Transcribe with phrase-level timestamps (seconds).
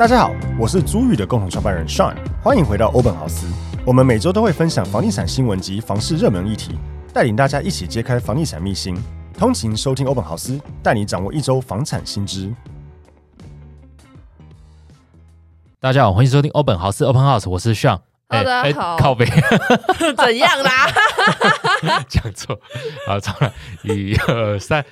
[0.00, 3.46] 大家好，我是租宇的共同创办人 Sean，欢迎回到欧本豪斯。
[3.84, 6.78] 我们每周都会分享房地产新闻及房市热门议题，
[7.12, 8.96] 带领大家一起揭开房地产秘辛。
[9.38, 12.50] 通勤收听欧本豪斯，带你掌握一周房产新知。
[15.78, 18.00] 大家好，欢迎收听欧本豪斯 Open House，我是 Sean。
[18.26, 19.26] 大家好，靠北，
[20.16, 22.00] 怎样啦？
[22.08, 22.58] 讲错，
[23.06, 24.82] 好，重来，一二三。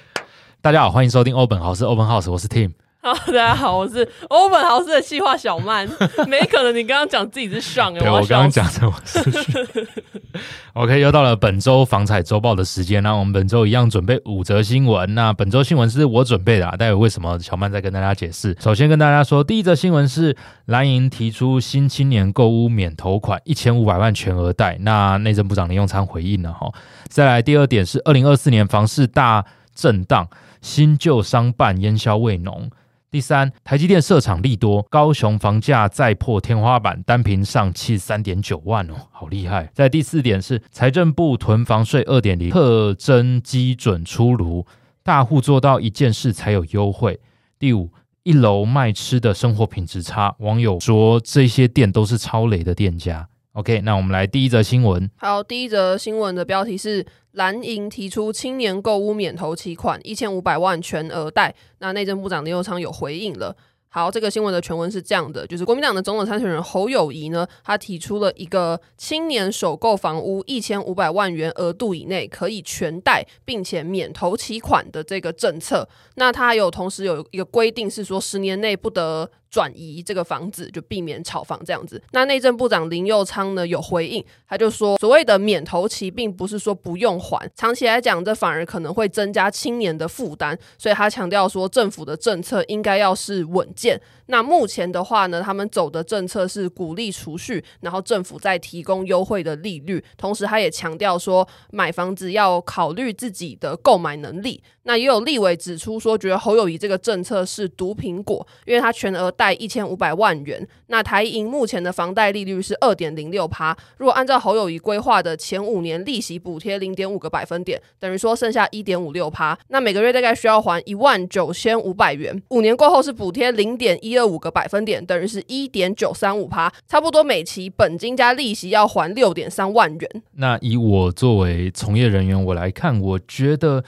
[0.60, 2.74] 大家好，欢迎收听欧本豪斯 Open House，我是 Tim。
[3.14, 5.88] 好，大家好，我是欧本豪斯的气化小曼。
[6.28, 9.88] 没可能，你刚刚讲自己是上哎，对我刚刚讲的我是。
[10.74, 15.15] OK，又到了本周房产周报的时间，那我们本周一样准备五则新闻。
[15.15, 18.54] 那本周新闻是我准备的，待会为什么小曼再跟大家解释。
[18.60, 26.70] 首先跟大家说，第一则新闻是蓝营提出新青年购屋免头款一千五百万全额贷，那内政部长林用昌回应了哈。
[27.09, 29.43] 再来第二点是二零二四年房市大
[29.74, 30.28] 震荡，
[30.60, 32.70] 新旧商办烟消味浓。
[33.10, 39.70] 第三，台积电设厂利多，高雄房价再破天花板，单坪上七十三点九万哦，好厉害！
[39.73, 44.66] 在第四点是财政部囤房税二点零特征基准出炉，
[45.02, 47.18] 大户做到一件事才有优惠。
[47.59, 47.90] 第五，
[48.24, 53.26] 一楼卖吃的生活品质差，网友说这些店都是超雷的店家。
[53.59, 55.10] OK，那我们来第一则新闻。
[55.16, 63.56] 好，第一则新闻的标题是蓝营提出青年购屋免头期款一千五百万全额贷，那内政部长林佑昌有回应了。
[63.88, 75.88] 好，这个新闻的全文是这样的，就是国民党的总统参选人侯友宜呢，他提出了一个青年首购房屋一千五百万元额度以内可以全贷，并且免头期款的这个政策。
[76.15, 82.03] 那他有同时有一个规定是说，十年内不得转移这个房子，就避免炒房这样子。
[82.12, 90.59] 那内政部长林佑昌呢有回应，他就说，所谓的免头期，并不是说不用还，长期来讲，这反而可能会增加青年的负担。
[90.76, 94.00] 所以他强调说，政府的政策应该要是稳健。
[94.28, 100.03] 那目前的话呢，他们走的政策是鼓励储蓄，然后政府再提供优惠的利率。
[100.16, 104.62] 同时，他也强调说，买房子要考虑自己的购买能力。
[104.84, 110.66] 那也有立委指出说，觉得侯友谊这个政策是毒苹果，因为他全额贷一千五百万元。
[110.87, 122.43] 那台银目前的房贷利率是二点零六趴，如果按照侯友谊规划的前五年利息补贴零点五个百分点，等于说剩下一点五六趴，那每个月大概需要还一万九千五百元。
[122.49, 130.23] 五年过后是补贴零点一二五个百分点，等于是一点九三五趴，差不多每期本金加利息要还六点三万元。
[130.33, 133.84] 那以我作为从业人员，我来看，我觉得。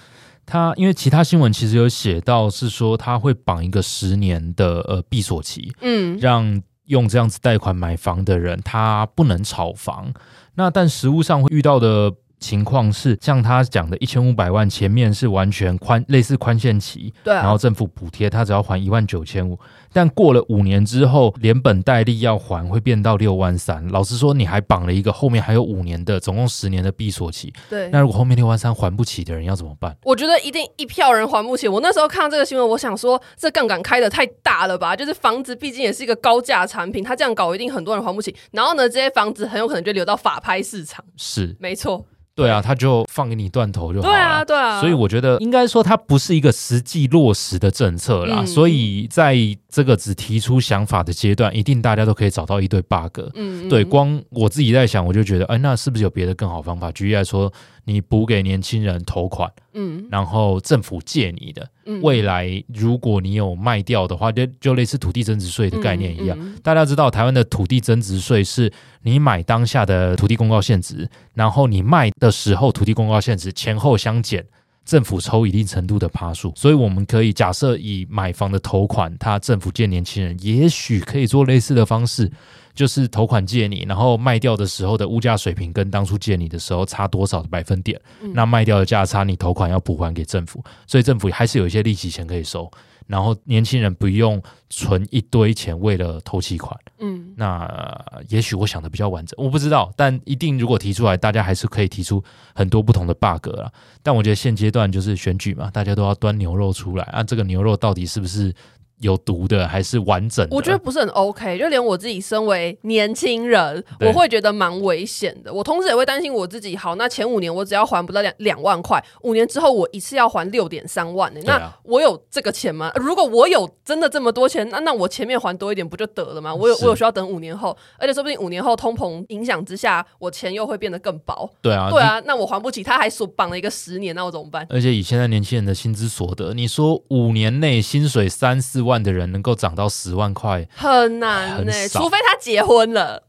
[0.46, 10.12] 他因为其他新闻其实有写到是说他会绑一个十年的呃闭锁期，嗯，让用这样子贷款买房的人他不能炒房。
[10.56, 19.58] 那但实务上会遇到的情况是，像他讲的一千五百万前面是完全宽类似宽限期，对啊，然后政府补贴他只要还一万九千五。
[19.92, 23.86] 但过了五年之后，连本带利要还会变到六万三。
[23.88, 27.52] 老实说，你还绑了一个后面还有五年的，总共十年的闭锁期。
[27.68, 29.96] 对，那如果后面六万三还不起的人要怎么办？
[30.04, 31.66] 我觉得一定一票人还不起。
[31.66, 34.94] 我那时候看到这个新闻，我想说，这杠杆开的太大了吧？
[34.94, 38.34] 就是房子毕竟也是一个高价产品，他这样搞一定很多人还不起。
[38.52, 41.04] 然后呢，这些房子很有可能就流到法拍市场。
[41.16, 42.06] 是，没错。
[42.34, 44.14] 对啊，他就放给你断头就好了。
[44.14, 44.80] 对啊，对啊。
[44.80, 48.38] 所以我觉得应该说，它不是一个实际落实的政策啦。
[48.40, 49.36] 嗯、所以在
[49.68, 53.20] 这个只提出想法的阶段，一定大家都可以找到一堆 bug。
[53.34, 56.90] 嗯，对，光我自己在想，我就觉得，哎，那是不是有别的更好方法？
[56.92, 57.52] 举例来说，
[57.84, 66.36] 你补给年轻人投款，嗯，然后政府借你的，嗯，未来如果你有卖掉的话，就就类似土地增值税的概念一样。
[66.40, 68.72] 嗯嗯、大家知道，台湾的土地增值税是
[69.02, 74.46] 你买当下的土地公告现值，然后你卖的时候土地公告现值前后相减。
[74.90, 82.28] 政府抽一定程度的趴数，所以我们可以假设以买房的头款，他政府借年轻人，也许可以做类似的方式，
[82.74, 88.00] 就是头款借你，然后卖掉的时候的物价水平跟当初借你的时候差多少的百分点，
[88.34, 92.68] 那卖掉的价差你头款要补还给政府，所以政府还是有一些利息钱可以收。
[93.10, 96.78] 然后年轻人不用存一堆钱为了投期款。
[97.00, 102.22] 嗯，那、呃、也许我想的比较完整，我不知道，但一定如果提出来，大家还是可以提出
[102.54, 103.72] 很多不同的 bug 啦。
[104.02, 108.54] 但我觉得现阶段就是选举嘛，大家都要端牛肉出来啊，这个牛肉到底是不是？
[109.00, 110.54] 有毒的还是完整的？
[110.54, 115.52] 我觉得不是很 OK，就连我自己身为年轻人，我会觉得蛮危险的。
[115.52, 116.76] 我同时也会担心我自己。
[116.76, 121.46] 好，那前五年我只要还不到两两万块，五年之后我一次要还六点三万呢、欸？
[121.46, 122.90] 那我有这个钱吗？
[122.94, 126.54] 如果我有真的这么多钱，那那我前面还多一点不就得了吗？
[126.54, 131.50] 我有我有需要等五年后，而且说不定五年后通膨影响之下，我钱又会变得更薄。
[131.60, 134.66] 对啊，对啊，那我还不起，他还锁绑了一个十年，那我怎么办？
[134.70, 139.74] 而且以现在年轻人的薪资所得，你说五年内薪水三四万的人能够涨？
[139.74, 143.22] 到十万块很难呢、欸，除非他结婚了，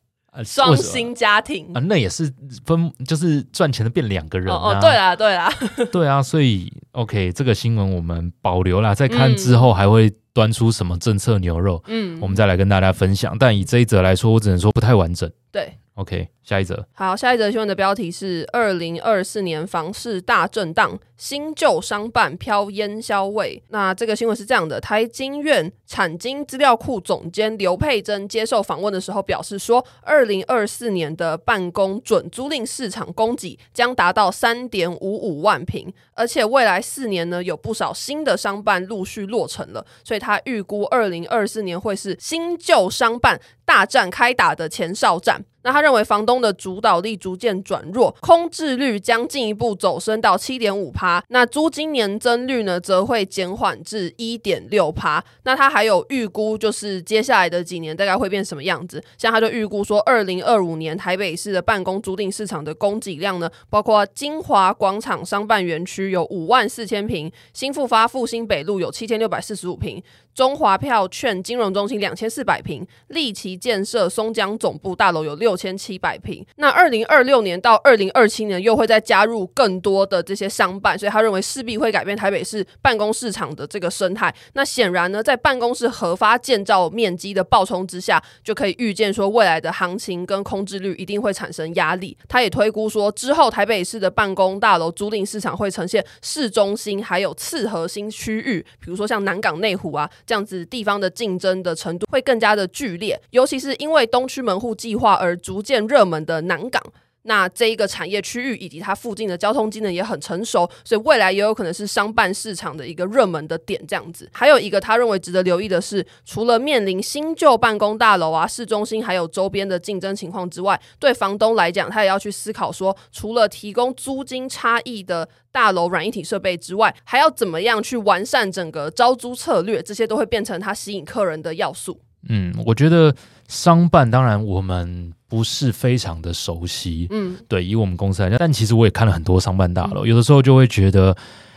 [0.44, 2.34] 双薪家庭啊，那也是
[2.66, 5.54] 分，就是赚钱的变两个人、啊、哦，哦，对啦，对啦，
[5.92, 13.38] 对啊，所以 OK，这个新闻我们保留啦，再看之后还会端出什么政策牛肉，嗯，我们再来跟大家分享。
[13.38, 15.30] 但以这一则来说，我只能说不太完整。
[15.52, 15.78] 对。
[15.96, 16.86] OK，下一则。
[16.92, 23.64] 好，下一则新闻的标题是：二零二四年房市大震荡，新旧商办飘烟消味。
[23.70, 45.46] 那这个新闻是这样的：台经院产经资料库总监刘佩珍接受访问的时候表示说，二零二四年的办公准租赁市场供给将达到三点五五万平，而且未来四年呢，有不少新的商办陆续落成了，所以他预估二零二四年会是新旧商办大战开打的前哨战。
[45.64, 55.24] 那他认为房东的主导力逐渐转弱，空置率将进一步走升到七点五趴，那租金年增率呢则会减缓至一点六趴。
[55.44, 59.04] 那他还有预估，就是接下来的几年大概会变什么样子？
[59.18, 70.02] 像他就预估说，二零二五年台北市的办公租赁市场的供给量呢，包括金华广场商办园区有五万四千平，新复发复兴北路有七千六百四十五平。
[70.34, 76.46] 中华票券金融中心两千四百平，立奇建设松江总部大楼有六千七百坪。
[76.56, 84.34] 那二零二六年到二零二七年又会再加入更多的这些商办，所以他认为势必会改变台北市办公市场的这个生态。
[84.54, 92.18] 那显然呢，在办公室核发建造面积的暴冲之下，就可以预见说未来的行情跟空置率一定会产生压力。
[92.30, 100.10] 他也推估说，之后台北市的办公大楼租赁市场会呈现市中心还有次核心区域，比如说像南港内湖啊。
[100.26, 106.82] 这样子地方的竞争的程度会更加的剧烈，尤其是因为东区门户计划而逐渐热门们的南港，
[107.24, 113.80] 那这一个产业区域以及它附近的交通机能也很成熟，所以未来也有可能是商办市场的一个热门的点。
[113.88, 125.30] 这样子，还有一个他认为值得留意的是，除了面临新旧办公大楼啊、市中心还有周边的竞争情况之外，对房东来讲，他也要去思考说，除了提供租金差异的。
[125.54, 129.84] 大楼软硬体设备之外，还要怎么样去完善整个招租策略？
[129.84, 132.00] 这些都会变成他吸引客人的要素。
[132.30, 133.14] 嗯，我觉得
[133.52, 137.08] 商办当然我们不是非常的熟悉。
[137.12, 141.14] 嗯，对，以我们公司来讲，但其实我也看了很多商办大楼，嗯、有的时候就会觉得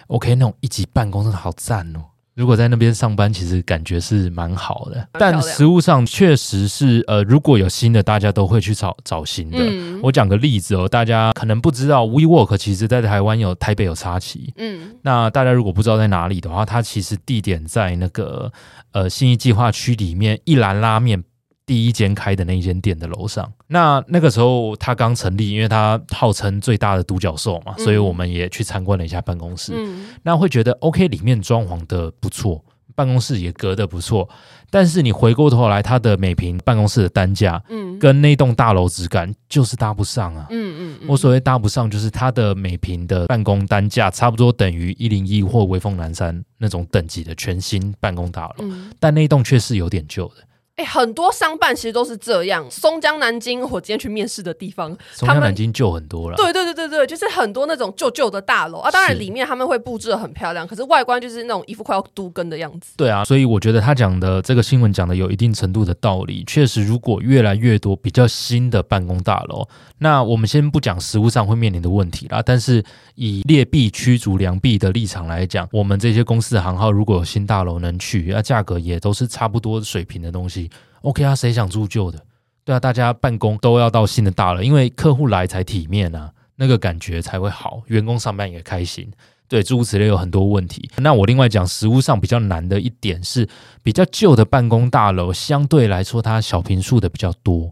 [0.08, 2.00] ，OK，那种一级办公室好赞哦。
[2.34, 9.58] 如果在那边上班，其实感觉是蛮好的，但实物上确实是，呃，如果有新的，大家都会去找找新的。
[9.60, 18.52] 嗯、我讲个例子哦，大家可能不知道，WeWork 其实在台湾有台北有插旗，嗯，那大家如果不知道在哪里的话，它其实地点在那个
[18.90, 21.22] 呃信义计划区里面一兰拉面。
[21.66, 29.72] 第一间开的那一间店的楼上，那那个时候他刚成立，因为他号称最大的独角兽嘛，所以我们也去参观了一下办公室。
[29.74, 32.62] 嗯，那会觉得 OK，里面装潢的不错，
[32.94, 34.28] 办公室也隔得不错，
[34.68, 40.46] 但是你回过头来，它的每平办公室的单价，嗯，跟那栋大楼质感就是搭不上啊。
[40.50, 48.64] 嗯嗯，我所谓搭不上，就是它的每平的办公单价差不多等于一零一或威风南山那种等级的全新办公大楼，
[49.00, 50.34] 但那栋却是有点旧的。
[50.76, 52.68] 哎，很多商办其实都是这样。
[52.68, 56.36] 松江南京，我今天去面试的地方，松江南京旧很多了。
[56.36, 58.90] 对对对对对，就是很多那种旧旧的大楼啊。
[58.90, 62.94] 当然里面他们会布置的很漂亮，可是外观就是那种一副快要都根的样子。
[62.96, 66.42] 对啊，所以我觉得他讲的这个新闻讲的有一定程度的道理。
[66.44, 69.64] 确实，如果越来越多比较新的办公大楼，
[69.98, 72.42] 那我们先不讲实物上会面临的问题啦。
[72.44, 80.63] 但是以劣币驱逐良币的立场来讲，我们这些公司的行号如果有新大楼能去，那价格也都是差不多水平的东西。
[81.04, 82.18] OK 啊，谁想住旧的？
[82.64, 89.12] 对啊，大家办公都要到新的大楼，因为客户来才体面啊，那个感觉才会好，员工上班也开心。
[89.46, 90.88] 对，诸如此类有很多问题。
[90.96, 93.46] 那我另外讲，实物上比较难的一点是，
[93.82, 97.70] 比较旧的办公大楼相对来说，它小平数的比较多。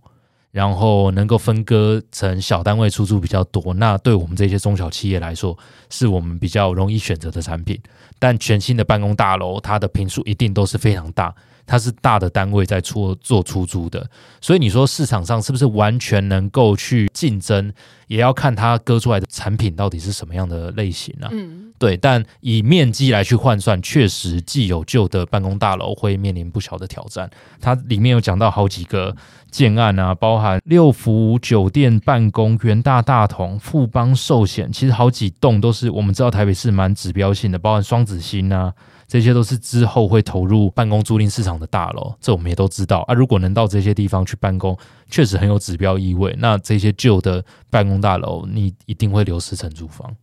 [0.53, 5.59] 然后能够分割成小单位出租比较多，那对我们这些中小企业来说，
[5.91, 7.81] 是我们比较容易选择的产品。
[8.19, 11.35] 但全新的办公大楼，它的坪数一定都是非常大。
[11.65, 14.05] 它是大的单位在出做出租的，
[14.41, 17.73] 所以你说市场上是不是完全能够去竞争，
[18.09, 21.31] 也要看它割出来的产品到底是什么样的类型啊？
[21.31, 21.97] 嗯，对。
[21.97, 27.31] 但以面积来去换算，确实既有旧的办公大楼会面临不小的挑战。
[27.61, 29.17] 它里面有讲到好几个
[29.53, 38.73] 建案啊，包含六福酒店办公、元大大同、富邦寿险，其实好几栋都是我们知道台北市蛮指标性的，包含双子星啊。
[39.07, 43.13] 这些都是之后会投入办公租赁市场的大楼，这我们也都知道啊。
[43.13, 44.75] 如果能到这些地方去办公，
[45.11, 46.35] 确实很有指标意味。
[46.39, 50.17] 那这些旧的办公大楼，你一定会流失承租房。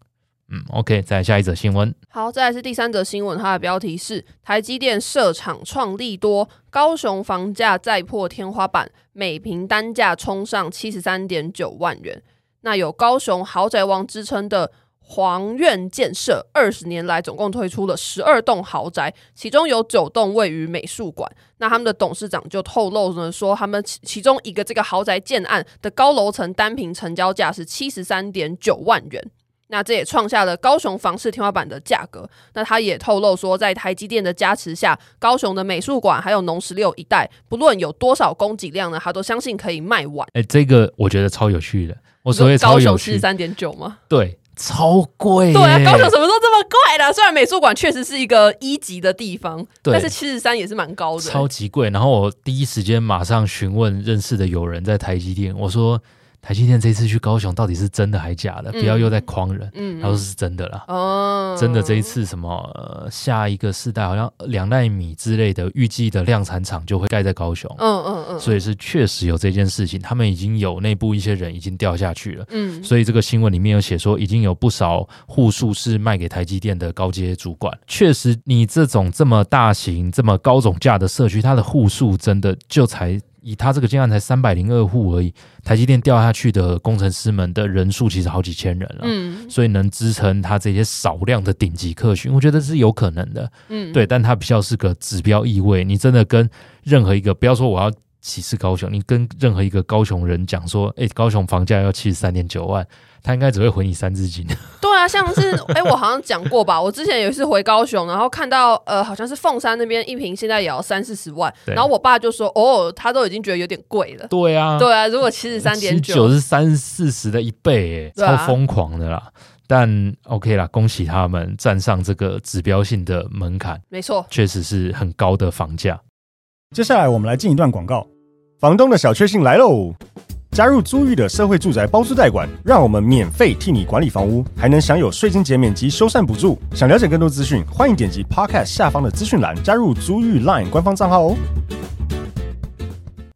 [0.52, 1.94] 嗯，OK，再下一则新闻。
[2.10, 12.22] 好，再来是第三则新闻，它的标题是台积电设厂创利多，高雄房价再破天花板，每坪单价冲上七十三点九万元。
[12.62, 14.72] 那有高雄豪宅王之称的。
[15.12, 21.28] 皇苑建设二十年来总共推出了十二栋豪宅，其中有九栋位于美术馆。
[21.58, 29.32] 那他们的董事长就透露呢，说他们其其中一个这个豪宅建案的高楼层单坪成交价是七十三点九万元，
[29.70, 32.30] 那这也创下了高雄房市天花板的价格。
[32.54, 40.28] 那他也透露说，在台积电的加持下，高雄的美术馆还有农十六一带，不论有多少供给量呢，他都相信可以卖完。
[40.34, 41.98] 哎、欸，这个我觉得超有趣的。
[42.24, 44.00] 我所谓超有趣，七十三点九吗？
[44.08, 44.38] 对。
[44.62, 47.14] 超贵，对啊，高雄什么时候这么贵了？
[47.14, 51.90] 虽然美术馆确实是一个一级的地方，但是七十三也是蛮高的，超级贵。
[51.92, 56.02] 然后我第一时间马上询问认识的友人在台积电，我说。
[56.42, 58.72] 台积电这次去高雄到底是真的还假的？
[58.72, 59.70] 嗯、不要又在诓人。
[59.76, 60.86] 嗯，他说是真的啦。
[60.88, 67.70] 哦，真的这一次什么、呃、下一个世代好像两奈米之类的预计的量产厂就会盖在高雄。
[67.78, 72.46] 嗯嗯嗯，所以是确实有这件事情，他们已经有内部一些人已经掉下去了。
[72.50, 77.78] 嗯，所以这个新闻里面有写说，已经有不少户数是卖给台积电的高阶主管。
[77.86, 83.20] 确实，你这种这么大型、这么高总价的社区，它的户数真的就才。
[83.42, 96.50] 以他这个建案才三百零二户而已，台积电掉下去的工程师们的人数其实好几千人了，嗯，所以能支撑他这些少量的顶级客群，我觉得是有可能的，嗯，对，但它比较是个指标意味，你真的跟
[96.84, 97.92] 任何一个不要说我要
[98.22, 102.86] 歧视高雄，你跟任何一个高雄人讲说，哎，高雄房价要七十三点九万。
[103.22, 104.48] 他应该只会回你三字经。
[104.80, 106.82] 对啊，像是 哎、欸，我好像讲过吧。
[106.82, 111.54] 我之前有一次回高雄，然后看到呃，好像是凤山那边一平现在也要三四十万。
[111.66, 119.18] 然后我爸就说：“哦，他都已经觉得有点贵了。”对啊，对啊，如果七十三点九是三四十的一倍，哎，超疯狂的啦。
[119.18, 119.28] 啊、
[119.68, 123.82] 但 OK 啦，恭喜他们站上这个指标性的门槛。
[123.90, 126.00] 没错，确实是很高的房价。
[126.76, 128.06] 接下来我们来进一段广告，
[128.60, 129.92] 房东的小确幸来喽。
[130.52, 136.60] 加入租寓的社会住宅包租代管，让我们免费替你管理房屋，还能享有税金减免及修缮补助。
[136.76, 141.36] 想了解更多资讯，欢迎点击 Podcast 下方的资讯栏，加入租寓 Line 官方账号哦。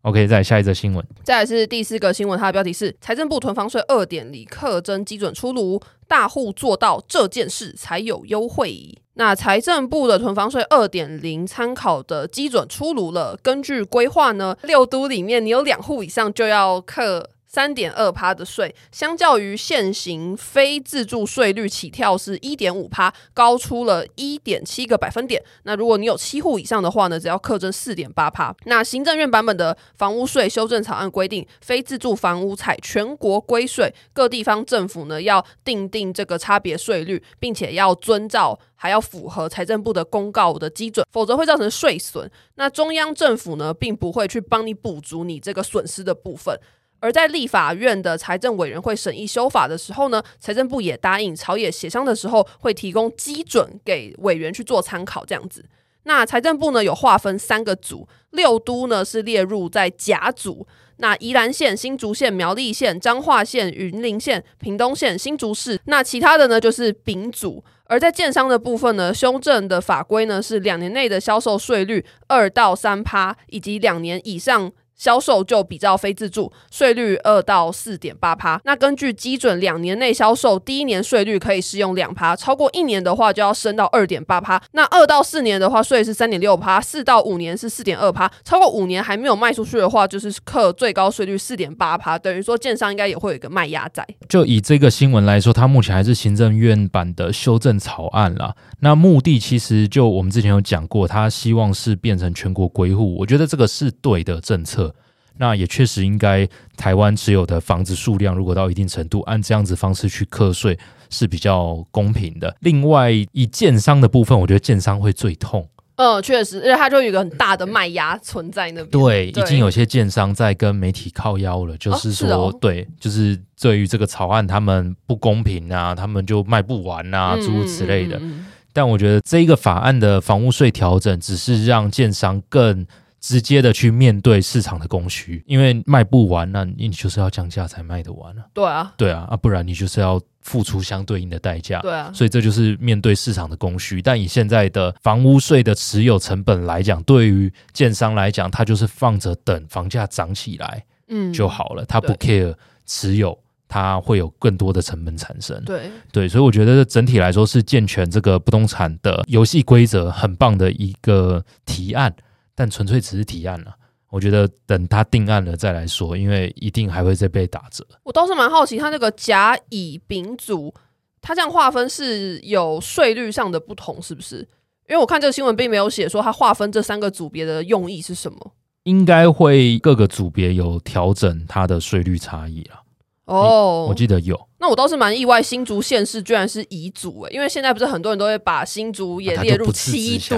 [0.03, 1.05] OK，再来下一则新闻。
[1.23, 8.97] 再来是第四个新闻，它的标题是：财政部囤房税二点零课征基准出炉，大户做到这件事才有优惠。
[9.13, 17.29] 那财政部的囤房税二点零参考的基准出炉了，根据规划呢，六都里面你有两户以上就要课。
[17.53, 25.39] 三点二趴的税，相较于现行非自住税率起跳是一点五趴，高出了一点七个百分点。
[25.61, 28.51] 那如果你有七户以上的话呢，只要课征四点八趴。
[28.65, 42.27] 那行政院版本的房屋税修正草案规定，非自住房屋采全国归税，各地方政府呢要订定这个差别税率，并且要遵照还要符合财政部的公告的基准，否则会造成税损。
[42.55, 46.59] 那中央政府呢，并不会去帮你补足你这个损失的部分。
[47.03, 55.65] 而在立法院的财政委员会审议修法的时候呢，财政部也答应朝野协商的时候会提供基准给委员去做参考，这样子。
[56.03, 60.65] 那财政部呢有划分三个组，六都呢是列入在甲组，
[60.97, 67.61] 那宜兰县、新竹县、苗栗县、彰化县、云林县、屏东县、新竹市，那其他的呢就是丙组。
[67.83, 74.71] 而在建商的部分呢，修正的法规呢是两年内的销售税率二到三趴，以及两年以上。
[74.95, 84.61] 销售就比较非自住税率二到四点八趴，那根据基准，两年内销售第一年税率可以适用两趴，超过一年的话就要升到二点八趴。
[84.71, 92.17] 那二到四年的话税是三点六趴，四到五年是四点二趴，超过五年还没有卖出去的话，就是课最高税率四点八趴。
[92.17, 94.07] 等于说建商应该也会有一个卖压在。
[94.29, 98.55] 就以这个新闻来说，它目前还是行政院版的修正草案啦。
[98.79, 104.92] 那目的其实就我们之前有讲过，它希望是变成全国归户，我觉得这个是对的政策。
[105.37, 106.47] 那也确实应该
[106.77, 110.77] 台湾持有的房子数量如果到一定程度，按这样子方式去课税
[111.09, 112.55] 是比较公平的。
[112.61, 115.67] 另外，以建商的部分，我觉得建商会最痛。
[115.95, 118.89] 嗯，确实，因为它就有一个很大的卖压存在那边。
[118.89, 128.17] 对，已经有些建商在跟媒体靠腰了，就是说，哦是哦、对，就是对于这个草案他们不公平啊，他们就卖不完啊，诸如此类的。
[128.17, 132.83] 嗯嗯嗯、但我觉得这一个法案的房屋税调整，只是让建商更
[133.23, 138.43] 直接的去面对市场的供需，因为卖不完，那你就是要降价才卖得完啊。
[138.53, 140.21] 对啊，对啊，啊，不然你就是要。
[140.43, 144.01] 付出相对应的代价，对啊，所以这就是面对市场的供需。
[144.01, 151.85] 但以现在的房屋税的持有成本来讲，对于建商来讲，他就是放着等房价涨起来，嗯，就好了。
[151.85, 152.53] 他不 care
[152.85, 153.39] 持有，
[153.69, 155.63] 它会有更多的成本产生。
[155.63, 162.13] 对对，所以我觉得整体来说是健全这个不动产的游戏规则很棒的一个提案，
[162.55, 163.77] 但纯粹只是提案了啊。
[164.09, 167.83] 我觉得等他定案了再来说，因为一定还会再被打折。
[168.03, 170.71] 我倒是蛮好奇，他那个甲乙丙组，
[171.19, 174.47] 他这样划分是有税率上的不同，是不是？
[174.87, 178.53] 因为我看这个新闻并没有写说他划分这三个组别的用意是什么。
[178.83, 182.83] 应该会各个组别有调整它的税率差异啊。
[183.25, 184.39] 哦，我记得有。
[184.63, 190.37] 那我倒是蛮意外，新竹县市居然是乙组诶，因为现在不是很多人都会把新竹也列入七都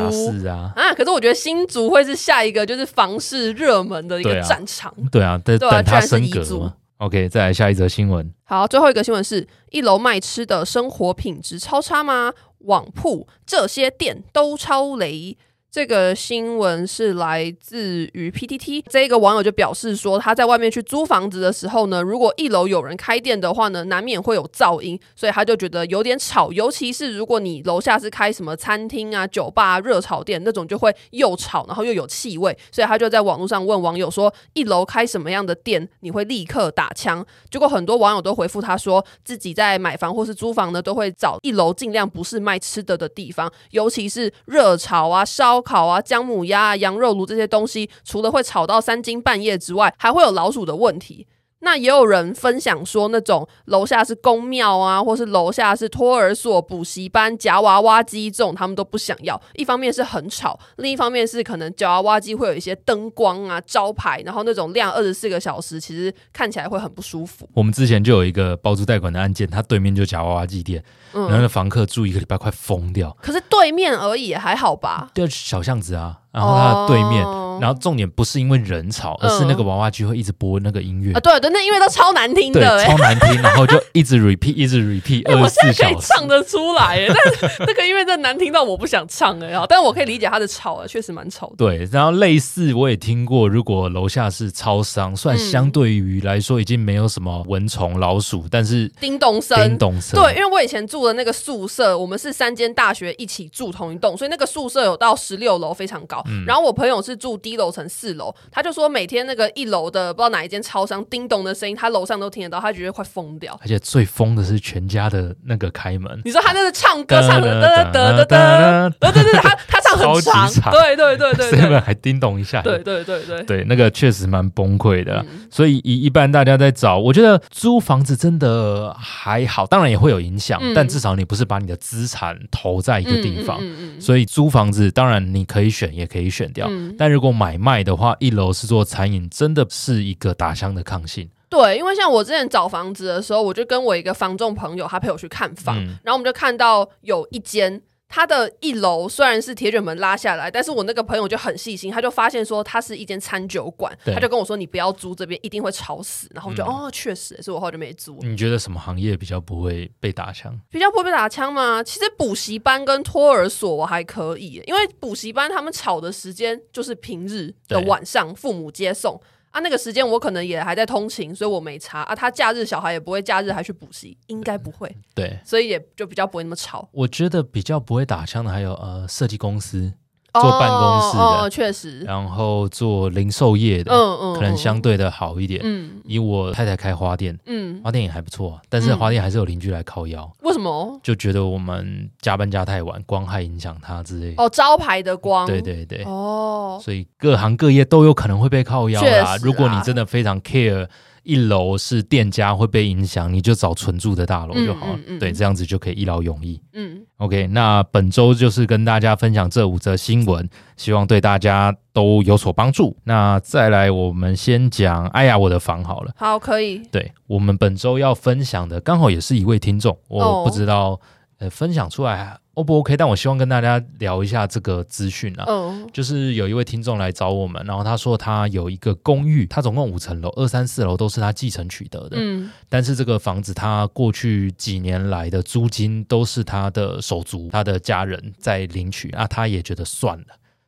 [0.49, 4.91] 啊，啊，可是我觉得新竹会是下一个就是房市热门的一个战场。
[5.11, 6.73] 对啊，对啊，等它升格。
[6.97, 8.33] OK，再来下一则新闻。
[8.45, 12.33] 好，最后一个新闻是一楼卖吃的生活品质超差吗？
[12.61, 15.37] 网铺这些店都超雷。
[15.75, 37.25] 这个新闻是来自于 PTT，这个网友就表示说，他在外面去租房子的时候呢，如果一楼有人开店的话呢，难免会有噪音，所以他就觉得有点吵，尤其是如果你楼下是开什么餐厅啊、酒吧、热炒店那种，就会又吵，然后又有气味，所以他就在网络上问网友说，一楼开什么样的店你会立刻打枪？
[37.51, 45.64] 结果很多网友都回复他说，自己在买房或是租房呢，都会找一楼尽量不是卖吃的的地方，尤其是热炒啊、烧。
[45.65, 51.25] 烤啊，姜母鸭啊，羊肉炉这些东西，除了会吵到三更半夜之外，还会有老鼠的问题。
[51.65, 59.41] 那也有人分享说，那种楼下是公庙啊，或是楼下是托儿所、补习班、夹娃娃机这种，他们都不想要。
[59.55, 67.49] 一方面是很吵，另一方面是可能夹娃娃机会有一些灯光啊、招牌，然后那种亮 二十四个小时，其实看起来会很不舒服。
[67.55, 73.17] 我们之前就有一个包租贷款的案件，他对面就夹娃娃机店，嗯、然后那房客住一个礼拜快疯掉。
[73.19, 75.09] 可是对面而已，还好吧？
[75.15, 76.19] 对小巷子啊。
[76.31, 77.23] 然后它的对面，
[77.55, 81.13] 哦、然后重点不是因为人吵，而是那个娃娃机会一直播那个音乐。
[81.13, 85.69] 啊，对对，那音乐都超难听的，对，超难听，然后就一直 repeat，一直 repeat， 二十四小时。
[85.69, 91.55] 我现在可以唱得出来， 但是那个音乐真的难听到我不想唱哎，但是我可以理解它的吵啊，确实蛮吵的。
[91.57, 100.19] 对，然后类似我也听过，如果楼下是超商，算相对于来说已经没有什么蚊虫、老鼠，但是叮咚声，叮咚声。
[100.19, 106.21] 对，因为我以前住的那个宿舍，我们是三间大学一起住同一栋，所以那个宿舍有到十六楼，非常高。
[106.27, 106.95] 嗯、然后我朋友。
[107.05, 113.55] 是住低楼层四楼，他就说每天那个一楼的不知道哪一间超商叮咚的声音，他楼上都听得到，他觉得快疯掉。
[113.61, 123.43] 而且最疯的是全家的那个开门，你说他那个唱歌唱的得得得得，对对对，他 他唱很长，对对对对对，还叮咚一下，对对对对。
[123.43, 125.23] 对，那个确实蛮崩溃的。
[125.51, 133.61] 所以一一般大家在找，我觉得租房子真的还好，当然也会有影响，但至少你不是把你的资产投在一个地方，
[133.99, 136.67] 所以租房子当然你可以选，也可以选掉。
[136.97, 141.29] 但如果买卖的话，一楼是做餐饮，真的是一个打枪的抗性。
[141.49, 147.81] 对，因为像我之前找房子的时候，我就跟我一个房仲朋友，他陪我去看房，嗯、然后我们就看到有一间。
[148.07, 156.29] 它的一楼虽然是铁卷门拉下来，但是我那个朋友就很细心，他就发现说它是一间餐酒馆，他就跟我说，你不要租这边，一定会吵死。
[156.33, 158.17] 然后我就、嗯、哦，确实，所以我后来就没租。
[158.21, 160.57] 你觉得什么行业比较不会被打枪？
[160.69, 161.83] 比较不会被打枪吗？
[161.83, 169.19] 其实补习班跟托儿所我还可以，因为补习班他们吵的时间就是平日的晚上，父母接送。
[169.55, 172.13] 啊，那个时间我可能也还在通勤，所以我没查啊。
[172.13, 174.93] 他假日小孩也不会假日还去补习，应该不会。
[175.13, 176.89] 对，所以也就比较不会那么吵。
[176.91, 179.93] 我觉得比较不会打枪的还有呃设计公司。
[180.41, 185.61] 做办公室的，确实，然后做零售业的，嗯嗯，可能相对的好一点。
[185.63, 190.31] 嗯，以我太太开花店，嗯，花店也还不错，但是花店还是有邻居来靠腰。
[190.41, 190.99] 为什么？
[191.03, 194.33] 就觉得我们加班加太晚，光害影响他之类。
[194.37, 199.37] 哦，招牌的光，对对对，哦，所以各行各业都有可能会被靠腰啦。
[199.41, 200.87] 如果你真的非常 care。
[201.25, 204.93] 一楼是店家会被影响，你就找纯住的大楼就好了。
[204.95, 206.61] 嗯嗯嗯、对，这样子就可以一劳永逸。
[206.73, 212.95] 嗯，OK，那本周就是跟大家分享这五则新闻，希望对大家都有所帮助。
[213.03, 216.13] 那再来，我们先讲，哎呀，我的房好了。
[216.15, 216.77] 好，可以。
[216.91, 220.99] 对，我们本周要分享的，刚好也是一位听众，我不知道，哦、
[221.39, 222.39] 呃，分享出来。
[222.53, 222.95] O、oh, 不 OK？
[222.95, 225.43] 但我希望跟大家聊一下这个资讯啊。
[225.45, 225.93] 嗯，oh.
[225.93, 232.15] 就是有一位听众来找我们，然后他说他有一个公寓，他总共五层楼，二三四楼都是他继承取得的。
[232.17, 240.27] 嗯，但是这个房子他过去几年来的租金都是他的手足、他的家人在领取，那他也觉得算了。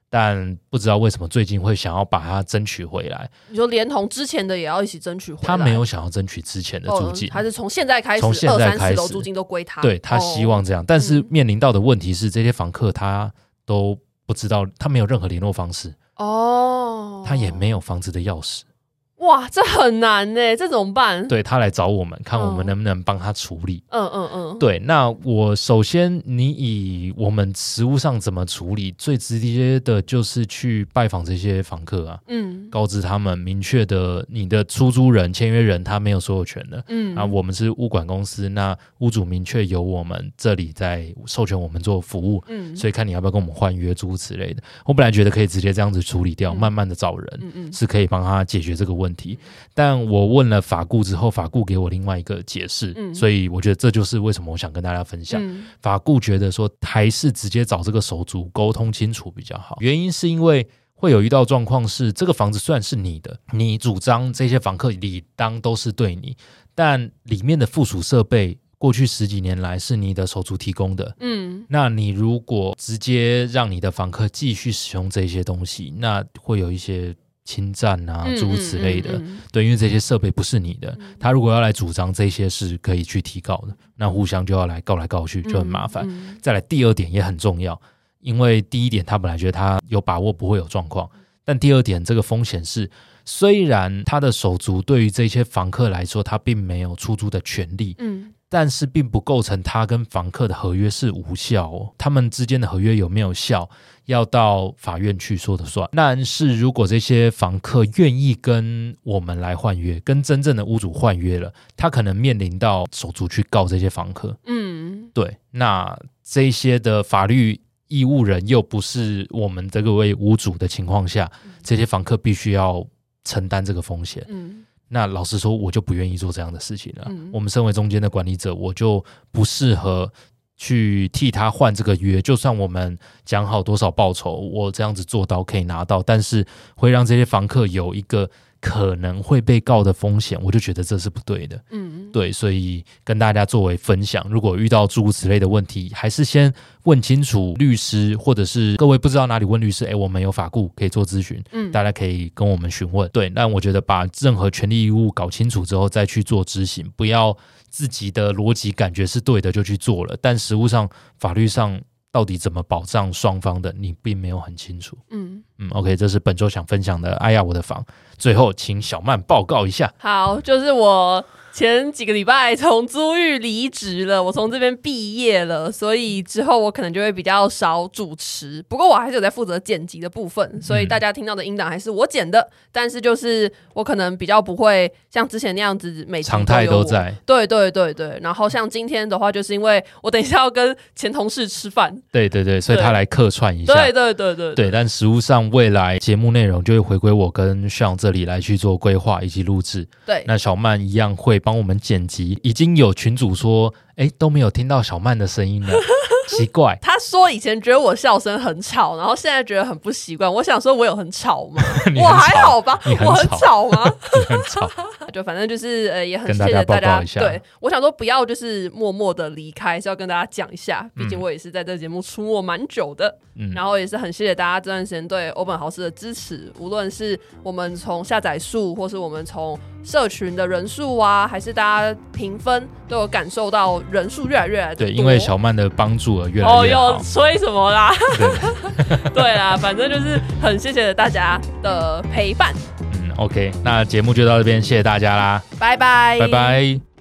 [0.10, 3.30] 但不知道为什么最近会想要把它争取回来。
[3.50, 5.48] 你说连同之前的也要一起争取回来？
[5.48, 9.82] 他没有想要争取之前的租金，他是从现在开始，从现在开始，楼租金都归他。
[9.82, 13.32] 对，他希望这样，但是面临到的问题是，这些房客他
[13.66, 18.62] 都不知道，他没有任何联络方式哦，他也没有房子的钥匙。
[19.18, 21.28] 哇，这很难呢，这怎么办？
[21.28, 23.84] 对，他来找我们，看我们能不能帮他处理。
[23.90, 24.60] 嗯嗯嗯。
[24.60, 28.92] 对，那我首先，你以我们实务上怎么处理？
[28.92, 44.62] 最直接的就是去拜访这些房客啊，嗯，告知他们明确的，你的出租人、签约人他没有所有权的，嗯，啊，我们是物管公司，那屋主明确由我们这里在授权我们做服务，嗯，所以看你要不要跟我们换约租之类的。
[44.86, 49.07] 我本来觉得可以直接这样子处理掉，慢慢的找人，嗯嗯，是可以帮他解决这个问题。
[49.08, 49.40] 问题，
[49.74, 55.42] 但我问了法顾之后，法顾给我另外一个解释，嗯、所以我觉得这就是为什么我想跟大家分享。
[55.42, 59.78] 嗯、法顾觉得说，还是直接找这个手足沟通清楚比较好。
[59.80, 66.36] 原因是因为会有遇到状况是，这个房子虽然是你的，你主张这些房客理当都是对你，
[66.76, 77.16] 但里面的附属设备过去十几年来是你的手足提供的，嗯，那你如果直接让你的房客继续使用这些东西，那会有一些。
[77.48, 79.28] 侵占啊，诸如此类的，嗯嗯。
[79.30, 86.06] 嗯、对，因为这些设备不是你的，嗯、他如果要来主张这些是可以去提告的，那互相就要来告来告去，就很麻烦。
[86.42, 87.80] 再来第二点也很重要，
[88.20, 91.10] 因为第一点他本来觉得他有把握不会有状况，
[91.46, 92.92] 但第二点这个风险是，
[93.24, 98.34] 虽然他的手足对于这些房客来说他并没有出租的权利，嗯。
[98.50, 103.70] 但是并不构成他跟房客的合约是无效哦，他们之间的合约有没有效，
[104.06, 105.88] 要到法院去说的算。
[105.92, 114.38] 但是如果这些房客愿意跟我们来换约，跟真正的屋主换约了，他可能面临到手足去告这些房客。
[114.46, 121.30] 嗯，对，那这些的法律义务人又不是我们这个位屋主的情况下，
[121.62, 122.86] 这些房客必须要
[123.26, 124.26] 承担这个风险。
[124.30, 124.64] 嗯。
[124.90, 127.06] 那老实说，我就不愿意做这样的事情了。
[127.10, 130.12] 嗯、我们身为中间的管理者，我就不适合
[130.56, 132.22] 去替他换这个约。
[132.22, 136.46] 就算我们讲好多少报酬，我这样子做到可以拿到，但是
[136.76, 138.30] 会让这些房客有一个。
[138.60, 141.62] 可能会被告的风险，我就觉得这是不对的。
[141.72, 153.10] 嗯，对，所以跟大家作为分享，如果遇到诸如此类的问题，还是先问清楚律师，或者是各位不知道哪里问律师，哎，我们有法顾可以做咨询，嗯，大家可以跟我们询问。
[153.12, 157.36] 对，但我觉得把任何权利义务搞清楚之后再去做执行，不要
[157.70, 160.90] 自己的逻辑感觉是对的就去做了，但实务上
[161.20, 161.82] 法律上。
[162.18, 163.72] 到底怎么保障双方的？
[163.78, 164.98] 你并没有很清楚。
[165.12, 167.14] 嗯嗯，OK，这是本周想分享的。
[167.18, 167.86] 哎呀，我的房。
[168.18, 169.94] 最后，请小曼报告一下。
[170.00, 171.24] 好，就是我。
[171.58, 178.64] 前几个礼拜从租寓离职了，我从这边毕业了，所以之后我可能就会比较少主持。
[178.70, 182.40] 不过我还是有在负责剪辑的部分，所以大家听到的音档还是我剪的。
[182.40, 187.12] 嗯、但是就是我可能比较不会像之前那样子每常态都在。
[187.26, 191.92] 对对对对，然后像今天的话，就是因为我等一下要跟前同事吃饭。
[192.12, 193.74] 对对对，所以他来客串一下。
[193.74, 194.70] 对对对对对，对。
[194.72, 199.88] 但实物上未来节目内容就会回归我跟 Sean 这里来去做规划以及录制。
[200.06, 201.42] 对，那小曼一样会。
[201.48, 205.74] 帮我们剪辑，已经有群主说，哎，都没有听到小曼的声音了。
[206.28, 210.32] 奇怪，他说以前觉得我笑声很吵，然后现在觉得很不习惯。
[210.32, 211.64] 我想说，我有很吵吗？
[211.96, 212.78] 我还好吧？
[213.06, 213.82] 我很吵吗？
[214.28, 214.70] 很吵。
[215.14, 217.02] 就反正就是呃，也很谢谢大家。
[217.16, 220.88] 对，我想说不要就是默默的离开，是要跟大家讲一下。
[220.98, 226.52] 毕竟我也是在这个节目出没蛮久的，嗯，然后也是很谢谢大家这段时间对欧本豪斯的支持。
[226.60, 229.58] 无论是我们从下载数，或是我们从
[229.90, 234.86] 社群的人数啊，还是大家评分，都有感受到人数越来越来多。
[234.86, 236.50] 对，因为小曼的帮助而越来。
[236.50, 237.94] 哦，又吹什么啦？
[238.18, 242.54] 对， 对啦，反正就是很谢谢大家的陪伴。
[242.82, 246.97] 嗯，OK，那节目就到这边，谢谢大家啦，拜拜，拜拜。